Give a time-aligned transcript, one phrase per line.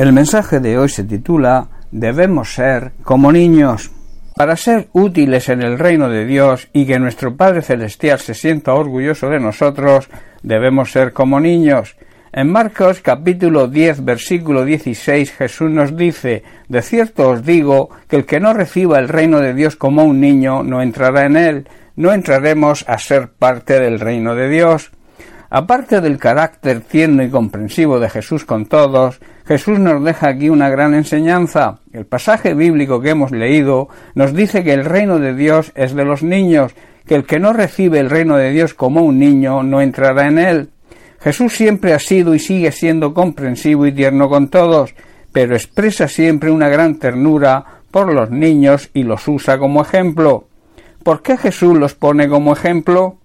[0.00, 3.90] El mensaje de hoy se titula Debemos ser como niños.
[4.34, 8.72] Para ser útiles en el reino de Dios y que nuestro Padre Celestial se sienta
[8.72, 10.08] orgulloso de nosotros,
[10.42, 11.96] debemos ser como niños.
[12.32, 18.24] En Marcos capítulo 10 versículo 16 Jesús nos dice, De cierto os digo que el
[18.24, 22.14] que no reciba el reino de Dios como un niño no entrará en él, no
[22.14, 24.92] entraremos a ser parte del reino de Dios.
[25.52, 30.68] Aparte del carácter tierno y comprensivo de Jesús con todos, Jesús nos deja aquí una
[30.68, 31.80] gran enseñanza.
[31.92, 36.04] El pasaje bíblico que hemos leído nos dice que el reino de Dios es de
[36.04, 36.72] los niños,
[37.04, 40.38] que el que no recibe el reino de Dios como un niño no entrará en
[40.38, 40.70] él.
[41.18, 44.94] Jesús siempre ha sido y sigue siendo comprensivo y tierno con todos,
[45.32, 50.46] pero expresa siempre una gran ternura por los niños y los usa como ejemplo.
[51.02, 53.16] ¿Por qué Jesús los pone como ejemplo?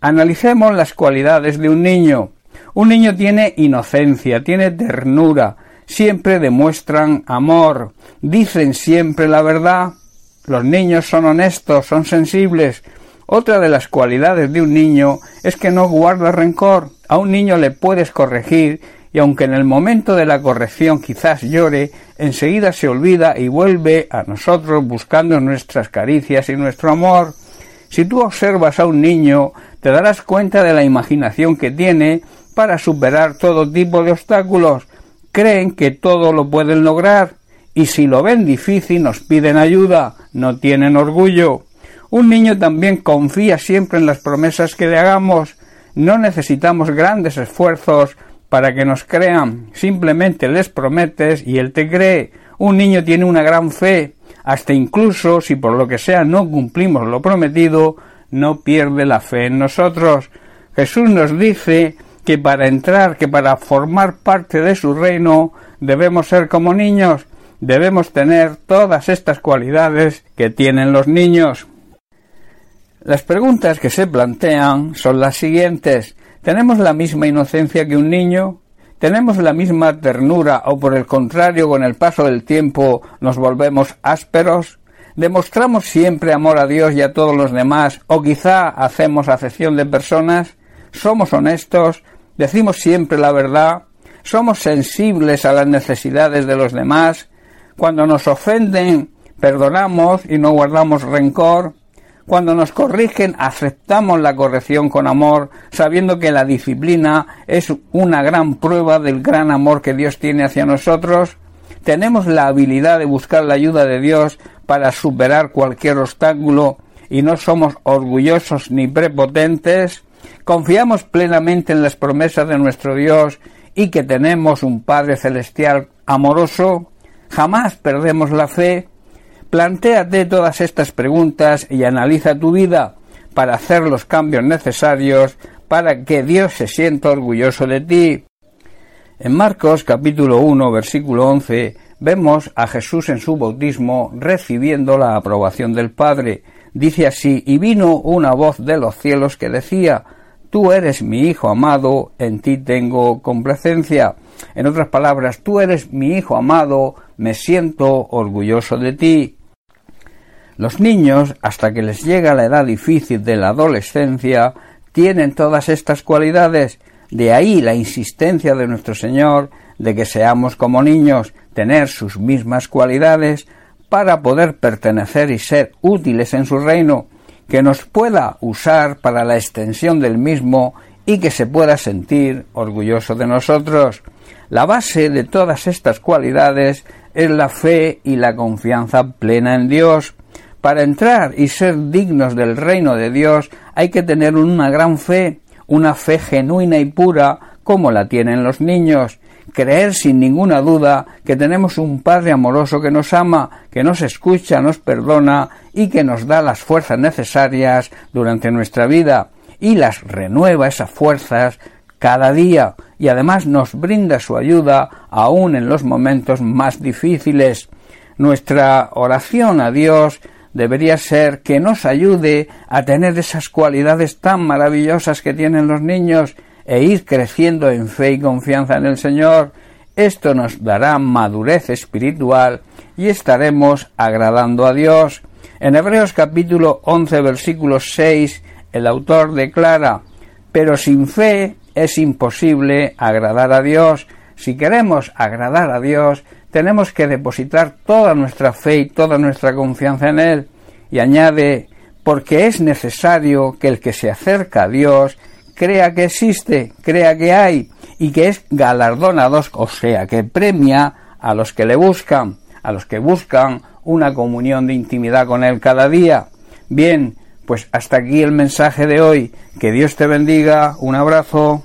[0.00, 2.30] Analicemos las cualidades de un niño.
[2.74, 7.92] Un niño tiene inocencia, tiene ternura, siempre demuestran amor,
[8.22, 9.90] dicen siempre la verdad.
[10.46, 12.82] Los niños son honestos, son sensibles.
[13.26, 16.90] Otra de las cualidades de un niño es que no guarda rencor.
[17.08, 18.80] A un niño le puedes corregir
[19.12, 24.06] y aunque en el momento de la corrección quizás llore, enseguida se olvida y vuelve
[24.10, 27.34] a nosotros buscando nuestras caricias y nuestro amor.
[27.90, 32.22] Si tú observas a un niño, te darás cuenta de la imaginación que tiene
[32.54, 34.86] para superar todo tipo de obstáculos.
[35.32, 37.34] Creen que todo lo pueden lograr
[37.74, 41.64] y si lo ven difícil nos piden ayuda, no tienen orgullo.
[42.10, 45.56] Un niño también confía siempre en las promesas que le hagamos.
[45.96, 48.16] No necesitamos grandes esfuerzos
[48.48, 49.70] para que nos crean.
[49.72, 52.32] Simplemente les prometes y él te cree.
[52.58, 54.14] Un niño tiene una gran fe
[54.50, 57.94] hasta incluso si por lo que sea no cumplimos lo prometido,
[58.32, 60.28] no pierde la fe en nosotros.
[60.74, 66.48] Jesús nos dice que para entrar, que para formar parte de su reino, debemos ser
[66.48, 67.26] como niños,
[67.60, 71.68] debemos tener todas estas cualidades que tienen los niños.
[73.04, 76.16] Las preguntas que se plantean son las siguientes.
[76.42, 78.59] ¿Tenemos la misma inocencia que un niño?
[79.00, 83.96] ¿Tenemos la misma ternura o por el contrario con el paso del tiempo nos volvemos
[84.02, 84.78] ásperos?
[85.16, 89.86] ¿Demostramos siempre amor a Dios y a todos los demás o quizá hacemos acepción de
[89.86, 90.54] personas?
[90.92, 92.02] ¿Somos honestos?
[92.36, 93.84] ¿Decimos siempre la verdad?
[94.22, 97.30] ¿Somos sensibles a las necesidades de los demás?
[97.78, 101.72] Cuando nos ofenden, perdonamos y no guardamos rencor.
[102.30, 108.54] Cuando nos corrigen, aceptamos la corrección con amor, sabiendo que la disciplina es una gran
[108.54, 111.38] prueba del gran amor que Dios tiene hacia nosotros.
[111.82, 117.36] Tenemos la habilidad de buscar la ayuda de Dios para superar cualquier obstáculo y no
[117.36, 120.04] somos orgullosos ni prepotentes.
[120.44, 123.40] Confiamos plenamente en las promesas de nuestro Dios
[123.74, 126.92] y que tenemos un Padre Celestial amoroso.
[127.28, 128.86] Jamás perdemos la fe
[129.50, 132.94] Plantéate todas estas preguntas y analiza tu vida
[133.34, 138.24] para hacer los cambios necesarios para que Dios se sienta orgulloso de ti.
[139.18, 145.72] En Marcos capítulo 1 versículo 11 vemos a Jesús en su bautismo recibiendo la aprobación
[145.72, 146.44] del Padre.
[146.72, 150.04] Dice así, y vino una voz de los cielos que decía,
[150.50, 154.16] Tú eres mi Hijo amado, en ti tengo complacencia.
[154.54, 159.36] En otras palabras, tú eres mi Hijo amado, me siento orgulloso de ti.
[160.60, 164.52] Los niños, hasta que les llega la edad difícil de la adolescencia,
[164.92, 166.78] tienen todas estas cualidades.
[167.10, 169.48] De ahí la insistencia de nuestro Señor
[169.78, 173.46] de que seamos como niños, tener sus mismas cualidades
[173.88, 177.06] para poder pertenecer y ser útiles en su reino,
[177.48, 180.74] que nos pueda usar para la extensión del mismo
[181.06, 184.02] y que se pueda sentir orgulloso de nosotros.
[184.50, 186.84] La base de todas estas cualidades
[187.14, 190.14] es la fe y la confianza plena en Dios.
[190.60, 195.40] Para entrar y ser dignos del reino de Dios hay que tener una gran fe,
[195.66, 199.20] una fe genuina y pura como la tienen los niños,
[199.52, 204.60] creer sin ninguna duda que tenemos un Padre amoroso que nos ama, que nos escucha,
[204.60, 209.28] nos perdona y que nos da las fuerzas necesarias durante nuestra vida
[209.60, 211.58] y las renueva esas fuerzas
[211.98, 217.68] cada día y además nos brinda su ayuda aún en los momentos más difíciles.
[218.16, 220.20] Nuestra oración a Dios
[220.52, 226.34] debería ser que nos ayude a tener esas cualidades tan maravillosas que tienen los niños
[226.64, 229.52] e ir creciendo en fe y confianza en el Señor.
[229.96, 232.62] Esto nos dará madurez espiritual
[232.96, 235.22] y estaremos agradando a Dios.
[235.58, 238.42] En Hebreos capítulo 11 versículo 6
[238.72, 240.02] el autor declara,
[240.52, 244.06] pero sin fe es imposible agradar a Dios.
[244.36, 250.08] Si queremos agradar a Dios, tenemos que depositar toda nuestra fe y toda nuestra confianza
[250.08, 250.48] en Él.
[250.90, 251.68] Y añade,
[252.02, 255.18] porque es necesario que el que se acerca a Dios
[255.54, 261.34] crea que existe, crea que hay, y que es galardonado, o sea, que premia a
[261.34, 265.88] los que le buscan, a los que buscan una comunión de intimidad con Él cada
[265.88, 266.28] día.
[266.68, 269.32] Bien, pues hasta aquí el mensaje de hoy.
[269.58, 270.76] Que Dios te bendiga.
[270.78, 271.64] Un abrazo.